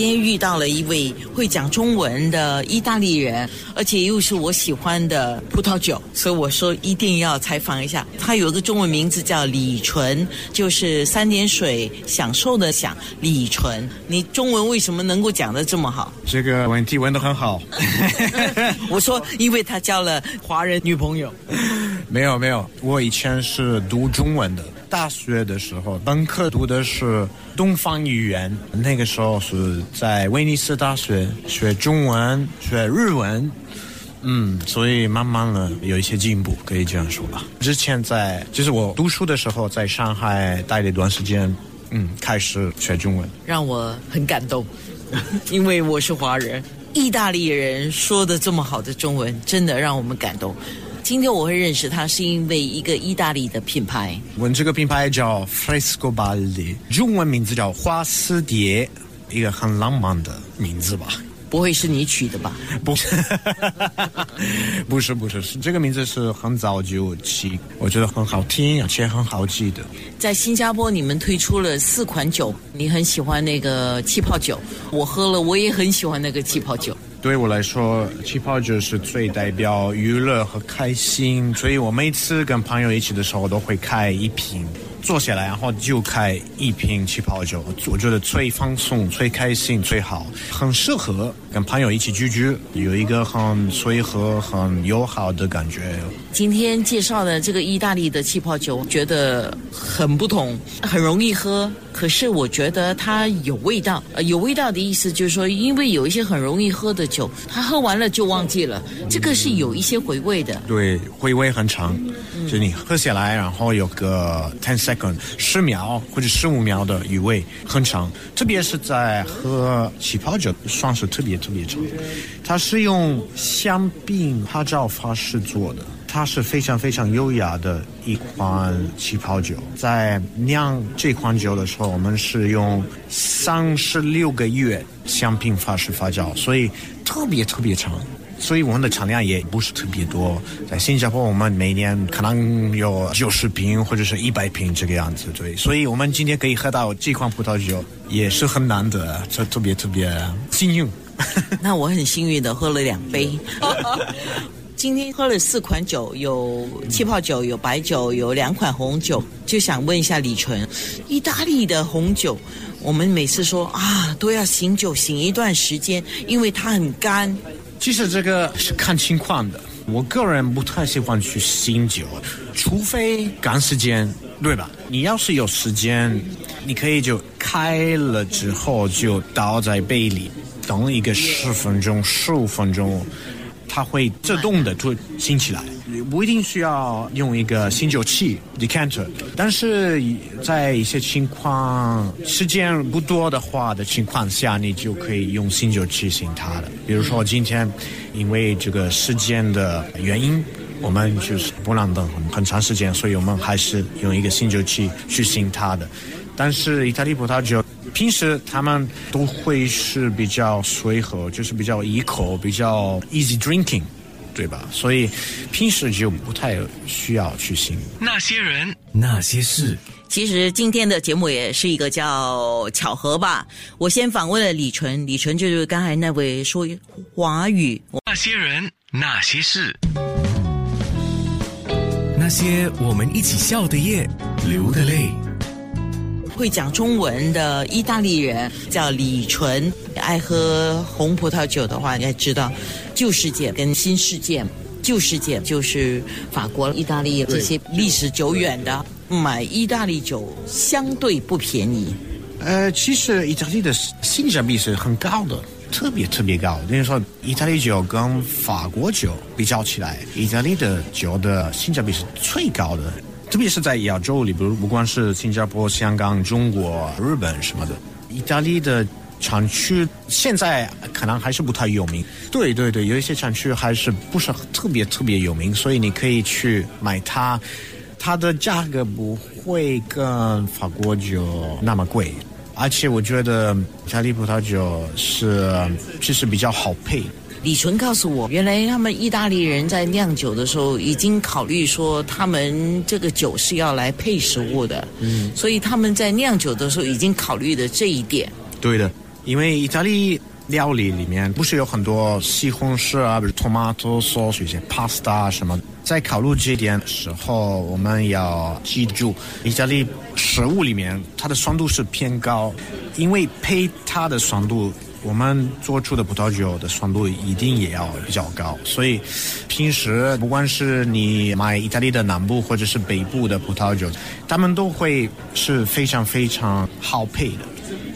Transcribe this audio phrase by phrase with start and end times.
[0.00, 8.06] 今天遇到了一位会讲中文的意大利人，而且又是我喜欢的葡萄酒，所以我说一定要采访一下。
[8.18, 13.86] 他有个中文名字叫李纯，就是三点水享受的享李纯。
[14.06, 16.10] 你中文为什么能够讲得这么好？
[16.24, 17.60] 这个问题问得很好。
[18.88, 21.30] 我说，因为他交了华人女朋友。
[22.12, 33.48] 没有没有，我以前是读中文的，大学的时候本科读的是东方语言，那个时候是在威尼斯大学学中文、学日文，
[34.22, 37.44] 嗯，所以慢慢的有一些进步，可以这样说吧。
[37.60, 41.54] 之前在就是我读书的时候，在上海待了一段时间，
[41.90, 44.66] 嗯，开始学中文，让我很感动，
[45.48, 46.60] 因为我是华人，
[46.92, 50.52] 意大利人说的这么好的中文，真的让我们感动。
[51.02, 54.18] 今天我会认识他，是因为一个意大利的品牌。
[54.36, 58.88] 我们这个品牌叫 Frescobaldi，中文名字叫花丝蝶，
[59.30, 61.08] 一个很浪漫的名字吧？
[61.48, 62.56] 不会是你取的吧？
[62.84, 63.08] 不是，
[64.88, 69.82] 不是，不是，是这个名字是很早就起，我觉得很好听，而且很好记的。
[70.16, 74.60] 在新加坡，你们推出了四款酒，你很喜欢那个气泡酒，
[74.92, 76.96] 我喝了，我也很喜欢那个气泡酒。
[77.22, 84.66] 对我来说，气泡酒是最代表娱乐和开心，所以我每次跟朋友一起的时候，都会开一瓶。
[85.02, 95.98] 坐下来，然后就开一瓶气泡酒，我觉得最放松、最开心、最好，很适合跟朋友一起聚聚，有一个很随和、很友好的感觉。
[96.32, 104.02] 今天介绍的这个意大利的气泡酒，觉得很不同，很容易喝，可是我觉得它有味道。
[104.14, 110.62] 呃，有味道的意思就是说，因为有一些很容易喝的酒，它喝完了就忘记了，这个是有一些回味的。
[110.68, 111.98] 对，回味很长，
[112.48, 121.80] 就你喝下来，然后有个 ten second 十秒或者十五秒的余味很长，特别是在喝气泡酒，算是特别特别长。
[122.44, 125.82] 它是用香槟拍照方式做的。
[126.12, 136.68] 它是非常非常优雅的一款气泡酒，在酿这款酒的时候，我们是用三十六个月香槟法式发酵，所以
[137.04, 137.92] 特别特别长，
[138.40, 140.42] 所以我们的产量也不是特别多。
[140.68, 145.54] 在新加坡，我们每年可能有九十瓶或者是一百瓶这个样子，对。
[145.54, 150.12] 所以我们今天可以喝到这款葡萄酒，也是很难得，这特别特别
[150.50, 150.88] 幸运。
[151.62, 153.30] 那我很幸运的喝了两杯。
[154.80, 159.22] 今天喝了四款酒，有气泡酒，有白酒，有两款红酒。
[159.44, 160.66] 就想问一下李纯，
[161.06, 162.34] 意大利的红酒，
[162.80, 167.36] 我们每次说啊都要醒酒醒一段时间，因为它很干。
[167.78, 172.06] 其实这个是看情况的，我个人不太喜欢去醒酒，
[172.54, 174.10] 除非赶时间，
[174.42, 174.70] 对吧？
[174.88, 176.18] 你要是有时间，
[176.64, 180.30] 你可以就开了之后就倒在杯里，
[180.66, 183.04] 等一个十分钟、十五分钟。
[183.72, 185.62] 它会自动的就醒起来，
[186.10, 190.02] 不一定需要用一个醒酒器 decanter，但是
[190.42, 196.70] 在一些情况时间不多的话的情况下，你就可以用醒酒器醒它的。
[196.86, 197.70] 比如说今天
[198.12, 200.44] 因为这个时间的原因，
[200.80, 205.88] 我们就是不能等很很长时间，所以我们还是用一个醒酒器去醒它的。
[206.40, 207.62] 但是意大利葡萄酒。
[207.92, 213.82] 平时他们都会是比较随和，就是比较一口，比较 easy drinking，
[214.32, 214.66] 对吧？
[214.72, 215.10] 所以
[215.52, 216.56] 平时就不太
[216.86, 217.78] 需要去醒。
[217.98, 219.76] 那些人，那些事。
[220.08, 223.46] 其实今天的节目也是一个叫巧合吧。
[223.76, 226.66] 我先访问了李纯，李纯就是刚才那位说
[227.14, 227.78] 华语。
[228.06, 229.78] 那些人，那些事，
[232.18, 234.08] 那些我们一起笑的夜，
[234.48, 235.10] 流的泪。
[236.40, 242.50] 会讲中文的意大利人叫李纯，爱喝红葡萄酒的话，应该知道
[242.94, 244.42] 旧世界跟新世界。
[244.80, 246.02] 旧世界就是
[246.32, 251.94] 法国、意大利这些历史久远的，买意大利酒相对不便宜。
[252.38, 253.70] 呃，其实意大利的
[254.00, 255.38] 性价比是很高的，
[255.70, 256.58] 特别特别高。
[256.66, 262.90] 等于说，意大利酒跟法国酒比较起来，意大利的酒的性价比是最高的。
[263.30, 267.72] 特别是在亚洲里，比如不光是新加坡、香港、中国、日本什么的，
[268.08, 268.84] 意大利的
[269.20, 272.04] 产区现在可能还是不太有名。
[272.32, 277.40] 对对对，有一些产区还是不是特别特别有名，所以你可以去买它，
[278.00, 282.12] 它的价格不会跟法国酒那么贵，
[282.54, 283.54] 而且我觉得
[283.86, 285.54] 意大利葡萄酒是
[286.00, 287.00] 其实比较好配。
[287.42, 298.30] 李纯告诉我，原来他们意大利人在酿酒的时候已经考虑说，他们这个酒是要来配食物的，嗯，所以他们在酿酒的时候已经考虑了这一点。
[298.60, 298.90] 对的，
[299.24, 309.14] 因为意大利料理里面不是有很多西红柿啊，比如 tomato sauce 一些 pasta 啊什么，在考虑这一点的时候，我们要记住，
[309.44, 312.52] 意大利食物里面它的酸度是偏高，
[312.96, 314.70] 因为配它的酸度。
[315.02, 319.00] 我们做出的葡萄酒的酸度一定也要比较高，所以
[319.48, 323.90] 平时不管是你买意大利的南部或者是北部的葡萄酒，
[324.28, 327.46] 他们都会是非常非常好配的。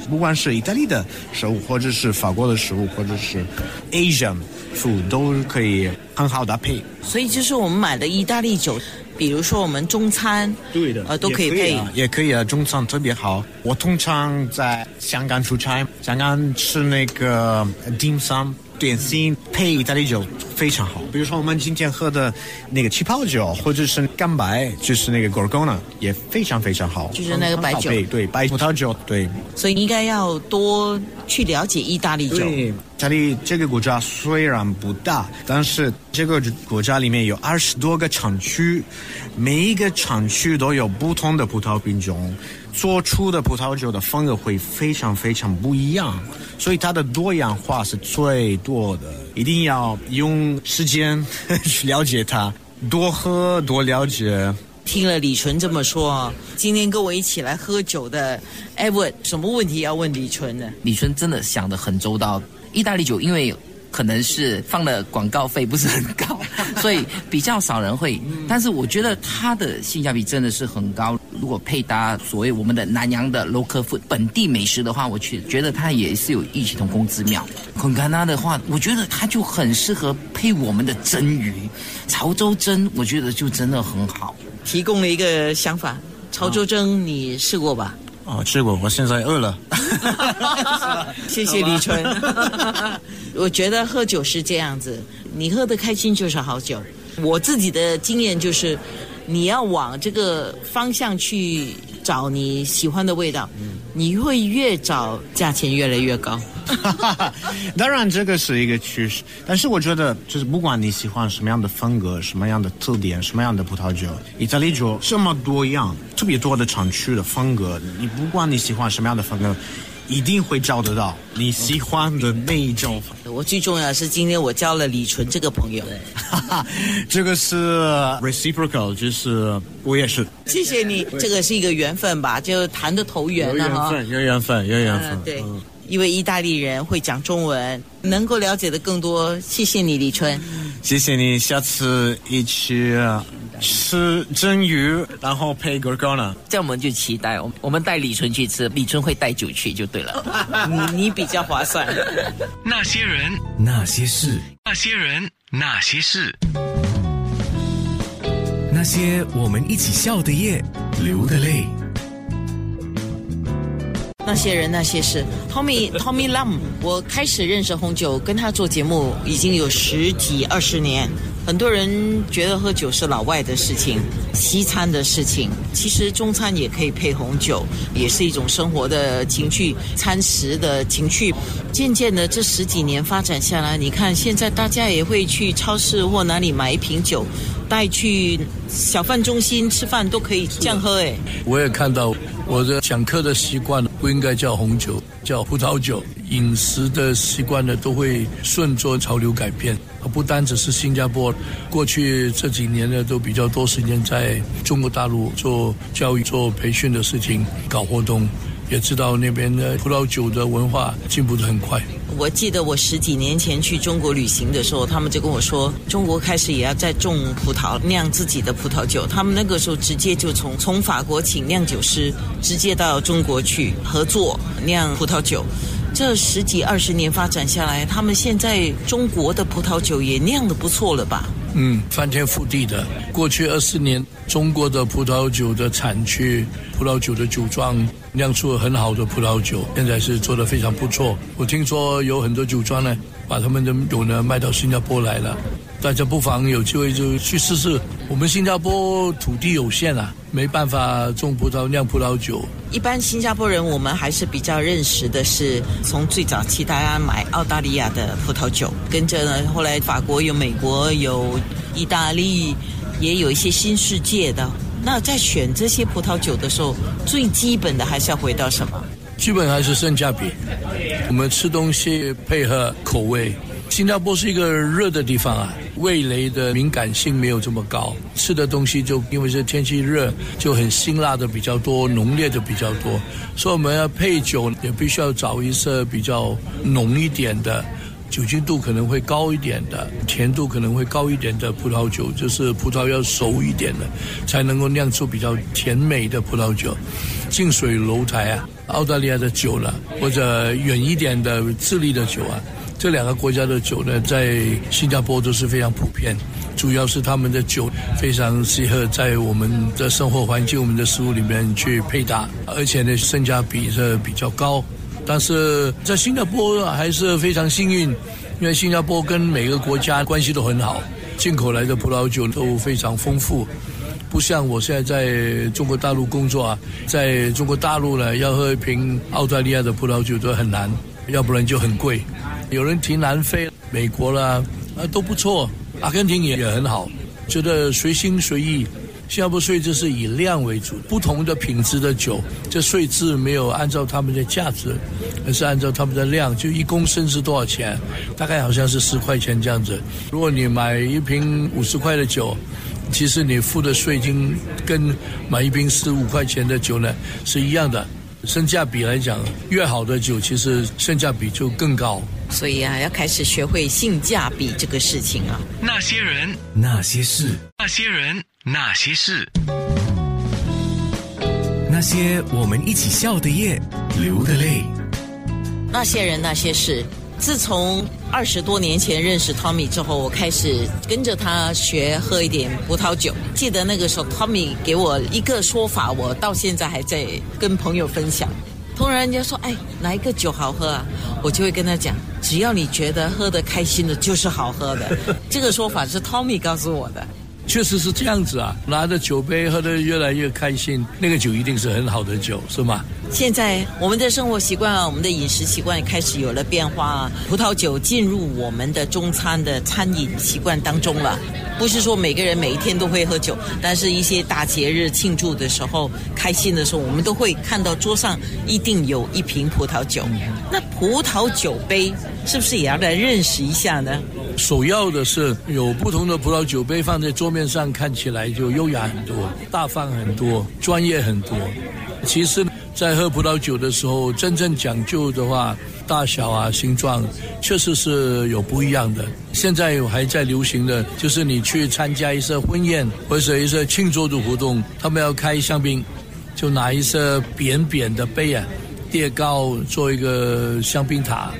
[0.08, 3.44] 不管是意大利的食物，或者是法国的食物，或者是
[3.90, 4.36] Asian
[4.76, 6.82] food，都可以很好搭配。
[7.02, 8.78] 所以就是我们买的意大利酒，
[9.16, 13.44] 比如说我们中餐，对的，呃，都可以配，也可以啊，中餐特别好。
[13.62, 17.66] 我通常在香港出差，香港吃那个
[17.98, 20.24] dim sum 点心配意大利酒
[20.54, 21.00] 非常好。
[21.12, 22.32] 比如说我们今天喝的
[22.70, 27.10] 那个气泡酒，或者是干白，就是那个 Gorgona，也非常非常好。
[27.12, 29.28] 就是那个白酒，对白葡萄酒，对。
[29.54, 32.38] 所以应该要多去了解意大利酒。
[32.38, 38.82] 对，意大利这个国家虽然不大，但是这个国家里面有二十多个产区，
[39.36, 42.34] 每一个产区都有不同的葡萄品种，
[42.72, 46.18] 做出的葡萄酒的风格会非常非常不一样，
[46.58, 49.12] 所以它的多样化是最多的。
[49.34, 51.24] 一定要用时间
[51.64, 52.52] 去了解它，
[52.90, 54.54] 多喝多了解。
[54.84, 58.38] 听了李纯这么说，今天跟我一起来喝酒的
[58.76, 60.70] 艾文什么问题要问李纯呢？
[60.82, 62.42] 李纯真的想得很周到。
[62.72, 63.54] 意大利酒因为
[63.94, 66.40] 可能是放的广告费不是很高，
[66.82, 68.20] 所以比较少人会。
[68.48, 71.16] 但是我觉得它的性价比真的是很高。
[71.40, 77.46] 如果配搭所谓我们的南洋的 local food 本地美食的话，我去觉得它也是有异曲同工之妙。
[77.78, 81.54] 孔干拉的话，我觉得它就很适合配我们的蒸鱼，
[82.08, 84.34] 潮州蒸，我觉得就真的很好。
[84.64, 85.96] 提供了一个想法，
[86.32, 87.94] 潮州蒸你试过吧？
[88.24, 89.58] 哦，吃过，我现在饿了。
[91.28, 92.02] 谢谢李春。
[93.36, 94.98] 我觉得喝酒是这样子，
[95.34, 96.82] 你喝得开心就是好酒。
[97.22, 98.78] 我自己的经验就是，
[99.26, 103.48] 你要往这个方向去找你喜欢的味道，
[103.94, 106.38] 你会越找价钱越来越高。
[107.76, 114.08] 当然，这个是一个趋势，但是我觉得，就是不管你喜欢什么样的风格、什么样的特点、什么样的葡萄酒，
[114.38, 119.54] 意大利酒这么多样、特别多的产区的风格，你不管你喜欢什么样的风格，
[120.08, 123.02] 一定会找得到你喜欢的那一种。
[123.24, 125.84] 我最重要是今天我交了李纯这个朋友，
[127.08, 127.56] 这个是
[128.20, 130.26] reciprocal，就是我也是。
[130.46, 133.92] 谢谢你，这个是一个缘分吧，就谈的投缘了哈。
[133.92, 135.20] 有缘分，有缘分，有缘分。
[135.24, 135.42] 对。
[135.86, 139.38] 一位意大利人会讲中文，能够了解的更多。
[139.40, 140.40] 谢谢你，李春。
[140.80, 142.94] 谢谢你，下次一起
[143.60, 146.34] 吃蒸鱼，然后配 gorgona。
[146.48, 150.24] 这样我们就期待，我我们带李春去吃，李春会带酒去就对了。
[150.92, 151.86] 你你比较划算。
[152.64, 156.34] 那些人，那些事，那些人，那些事，
[158.72, 160.62] 那些我们一起笑的夜，
[161.02, 161.66] 流的泪。
[164.26, 165.22] 那些人那些事
[165.52, 171.10] ，Tommy Tommy Lam，我开始认识红酒，跟他做节目已经有十几二十年。
[171.46, 174.00] 很多人觉得喝酒是老外的事情，
[174.32, 175.50] 西餐的事情。
[175.74, 181.34] 其实中餐也可以配红酒，也是一种生活的情趣、餐食的情趣。
[181.70, 187.26] 渐渐的，这十几年发展下来，你看现在大家也会去超市或哪里买一瓶酒，
[187.68, 191.00] 带去小贩中心吃饭都可以这样喝。
[191.00, 191.14] 哎，
[191.44, 192.14] 我也看到。
[192.46, 196.04] 我的讲课的习惯了不应该叫红酒，叫葡萄酒。
[196.28, 199.74] 饮食的习惯呢，都会顺着潮流改变。
[200.12, 201.34] 不单只是新加坡，
[201.70, 208.28] 过去这几年呢，都比较多时间在中国大陆做教育、做培训的事情，搞活动。
[208.74, 211.80] 也知道那边的葡萄酒的文化进步的很快。
[212.18, 219.06] 我记得我十几年前去中国旅行的时候，他们就跟我说，中国开始也要在种葡萄，酿自己的葡萄酒。
[219.06, 222.12] 他们那个时候直接就从从法国请酿酒师，
[222.42, 225.44] 直接到中国去合作酿葡萄酒。
[225.94, 231.28] 这十几二十年发展下来，他们现在中国的葡萄酒也酿的不错了吧？
[231.54, 232.84] 嗯，翻天覆地的。
[233.12, 236.44] 过去二十年，中国的葡萄酒的产区、
[236.76, 237.76] 葡萄酒的酒庄
[238.16, 241.18] 酿出了很好的葡萄酒，现在是做得非常不错。
[241.36, 245.36] 我听说有很多酒庄呢，把他们的酒呢卖到新加坡来了，
[245.82, 247.80] 大家不妨有机会就去试试。
[248.08, 252.40] 我们新加坡土地有限啊，没办法种葡萄酿葡萄酒。
[252.70, 261.36] 一般新加坡人，我们还是比较认识的是从最早期大家买澳大利亚的葡萄酒，跟着呢，后来法国有、美国有、
[261.74, 262.54] 意大利，
[263.00, 264.48] 也有一些新世界的。
[264.84, 266.76] 那在选这些葡萄酒的时候，
[267.06, 268.84] 最基本的还是要回到什么？
[269.16, 270.30] 基本还是性价比。
[271.08, 273.32] 我们吃东西配合口味。
[273.70, 283.00] 新加坡是一个热的地方啊，味蕾的敏感性没有这么高，吃的东西就因为是天气热，就很辛辣的比较多，浓烈的比较多，
[283.34, 287.64] 所以我们要配酒也必须要找一些比较浓一点的。
[288.14, 293.80] 酒精度可能会高一点的，甜度可能会高一点的葡萄酒，就是葡萄要熟一点的，
[294.24, 296.76] 才能够酿出比较甜美的葡萄酒。
[297.28, 302.38] 近水楼台啊，澳大利亚的酒了，或者远一点的智利的酒啊，
[302.78, 306.16] 这两个国家的酒呢，在新加坡都是非常普遍。
[306.54, 307.68] 主要是他们的酒
[308.00, 314.64] 非常适合在我们的生活环境、我们的食物里面去配搭，而且呢，性价比是比较高。
[315.06, 317.90] 但是在新加坡还是非常幸运，
[318.40, 320.82] 因为新加坡跟每个国家关系都很好，
[321.16, 323.46] 进口来的葡萄酒都非常丰富，
[324.10, 330.70] 不像我现在在中国大陆工作啊，在中国大陆呢，要喝一瓶澳大利亚的葡萄酒都很难，
[331.08, 332.00] 要不然就很贵。
[332.50, 334.42] 有人提南非、美国啦，
[334.76, 335.48] 啊都不错，
[335.80, 336.88] 阿根廷也也很好，
[337.28, 338.66] 觉得随心随意。
[339.14, 344.74] 新加坡税制是以量为主，不同的品质的酒，这税制没有按照他们的价值，
[345.24, 347.78] 而是按照他们的量，就一公升是多少钱，
[348.16, 349.80] 大概好像是十块钱这样子。
[350.10, 352.36] 如果你买一瓶五十块的酒，
[352.90, 354.34] 其实你付的税金
[354.66, 354.92] 跟
[355.28, 356.92] 买一瓶十五块钱的酒呢
[357.24, 357.86] 是一样的。
[358.24, 362.02] 性价比来讲，越好的酒其实性价比就更高。
[362.30, 365.38] 所以啊，要开始学会性价比这个事情啊。
[365.60, 367.28] 那些人，那些事，
[367.58, 369.26] 那些人，那些事，
[371.70, 373.58] 那些我们一起笑的夜，
[373.98, 374.62] 流的泪。
[375.72, 376.84] 那些人那些事。
[377.18, 377.82] 自从
[378.12, 383.14] 二十多年前认识 Tommy 之后，我开始跟着他学喝一点葡萄酒。
[383.34, 387.06] 记得那个时候，Tommy 给我一个说法，我到现在还在
[387.38, 388.28] 跟朋友分享。
[388.76, 390.84] 突然人家说：“哎，哪一个酒好喝啊？”
[391.24, 394.98] 我就会跟他讲：“只要你觉得喝得开心的，就是好喝的。”
[395.30, 397.06] 这个说法是 Tommy 告诉我的。
[397.46, 402.84] 确实是这样子啊，拿着酒杯喝得越来越开心，那个酒一定是很好的酒，是吗？
[403.10, 411.18] 现在我们的生活习惯啊，我们的饮食习惯开始有了变化，葡萄酒进入我们的中餐的餐饮习惯当中了。
[411.56, 420.04] 不是说每个人每一天都会喝酒，但是一些大节日庆祝的时候、开心的时候，我们都会看到桌上一定有一瓶葡萄酒。
[420.50, 421.94] 那葡萄酒杯
[422.26, 424.02] 是不是也要来认识一下呢？
[424.36, 429.16] 首要的是有不同的葡萄酒杯放在桌面上，看起来就优雅很多、
[429.50, 431.38] 大方很多、专业很多。
[432.04, 437.02] 其实，在喝葡萄酒的时候，真正讲究的话，大小啊、形状，
[437.40, 439.04] 确实是有不一样的。
[439.32, 445.82] 现在有还在流行的，就是你去参加一些婚宴或者一些庆祝的活动，他们要开香槟，
[446.34, 448.44] 就拿一些扁扁的杯啊，
[448.90, 451.30] 叠高做一个香槟塔，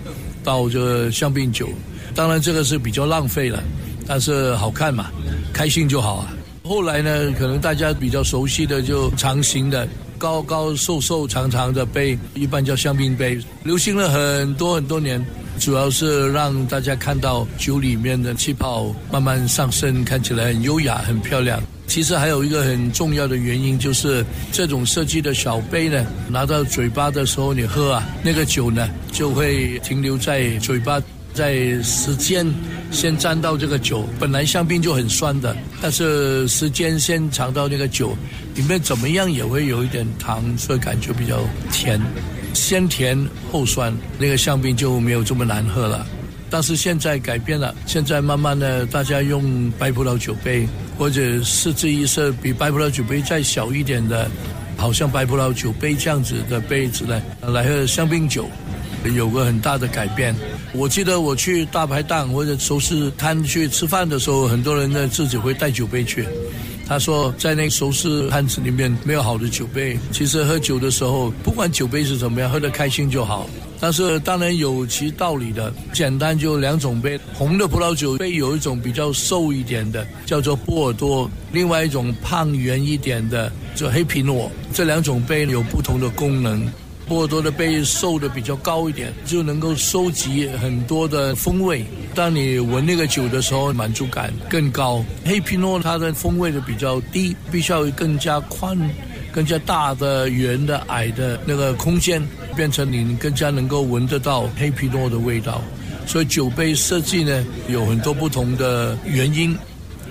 [0.45, 1.69] 倒着香槟酒。
[2.15, 3.61] 当然，这个是比较浪费了，
[4.07, 5.11] 但是好看嘛，
[5.53, 6.33] 开心就好啊。
[6.63, 15.21] 后来呢，可能大家比较熟悉的就长形的、高高瘦瘦长长的杯，一般叫香槟杯，流行了很多很多年，
[15.59, 21.63] 主要是让大家看到酒里面的气泡慢慢上升，看起来很优雅、很漂亮。
[21.87, 31.01] 其实还有一个很重要的原因，就是这种设计的小杯呢，拿到嘴巴的时候你喝啊，那个酒呢就会停留在嘴巴。
[31.35, 32.47] 在时间
[32.93, 38.17] 先沾到这个酒，本来香槟就很酸的，但是时间先尝到那个酒，
[38.55, 41.41] 里面怎么样也会有一点糖，所以感觉比较
[41.73, 42.01] 甜，
[42.55, 43.19] 先甜
[43.53, 46.07] 后酸，那个香槟就没有这么难喝了。
[46.49, 54.31] 但是现在改变了，现在慢慢的大家用白葡萄酒杯，或者设置一些比白葡萄酒杯再小一点的，
[54.77, 58.49] 好像白葡萄酒杯这样子的杯子呢，来喝香槟酒。
[59.15, 60.35] 有个很大的改变。
[60.73, 66.27] 我记得我去大排档或者熟食摊去吃饭的时候，很多人呢自己会带酒杯去。
[66.87, 69.99] 他说，在那个熟食摊子里面没有好的酒杯。
[70.13, 73.49] 其实喝酒的时候，不管酒杯是怎么样，喝得开心就好。
[73.81, 84.51] 但是当然有其道理的，简单就两种杯，红的葡萄酒杯有一种比较瘦一点的，叫做波尔多；另外一种胖圆一点的，叫黑皮诺。
[84.73, 86.71] 这两种杯有不同的功能。
[87.07, 91.85] 波尔多的杯瘦的比较高一点，就能够收集很多的风味。
[92.15, 95.05] 当你闻那个酒的时候，满足感更高。
[95.25, 98.79] 黑皮诺它的风味的比较低，必须要更加宽、
[99.33, 102.23] 更加大的圆的矮的那个空间，
[102.57, 105.61] 变成你更加能够闻得到黑皮诺的味道。
[106.07, 109.57] 所以酒杯设计呢，有很多不同的原因。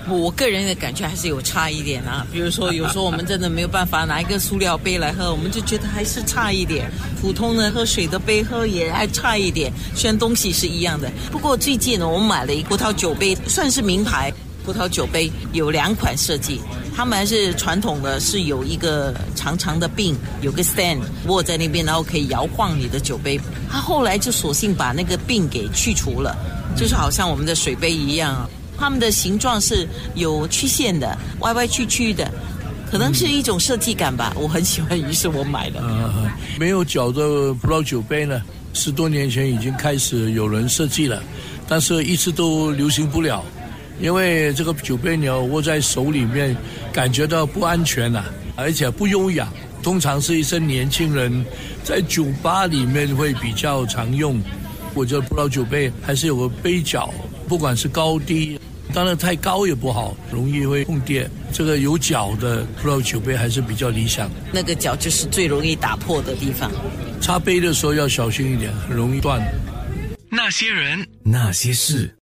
[0.10, 2.26] 我个人的感觉还是有差一点啊。
[2.32, 6.92] 比如说，有时候我们真的没有办法拿一个塑料杯来喝，我们就觉得还是差一点。
[7.22, 11.12] 普通的喝水的杯喝也还差一点，虽然东西是一样的。
[11.32, 14.32] 不过最近呢，我们买了一葡萄酒杯，算是名牌
[14.66, 16.60] 葡萄酒杯，有两款设计。
[16.96, 23.40] 他们还是传统的，是有一个长长的柄，有个 stand 握在那边，然后可以摇晃你的酒杯。
[23.72, 26.38] 他后来就索性把那个柄给去除了，
[26.78, 28.48] 就是好像我们的水杯一样。
[28.84, 32.30] 它们的形状是有曲线的，歪歪曲曲的，
[32.92, 34.36] 可能是一种设计感吧。
[34.38, 35.80] 我很喜欢，于是我买了。
[35.80, 38.42] 啊，没有脚的葡萄酒杯呢，
[38.74, 41.24] 十多年前已经开始有人设计了，
[41.66, 43.42] 但是一直都流行不了，
[44.02, 46.54] 因为这个酒杯你要握在手里面，
[46.92, 48.26] 感觉到不安全呐、
[48.58, 49.48] 而且不优雅。
[49.82, 51.46] 通常是一些年轻人
[51.86, 54.42] 在酒吧里面会比较常用。
[54.94, 57.14] 我觉得葡萄酒杯还是有个杯脚，
[57.48, 58.60] 不管是高低，
[58.92, 61.30] 当然太高也不好，容易会碰跌。
[61.52, 64.30] 这个有脚的葡萄酒杯还是比较理想。
[64.52, 66.72] 那个角就是最容易打破的地方。
[67.22, 69.42] 插杯的时候要小心一点，很容易断。
[70.30, 72.14] 那些人，那些事。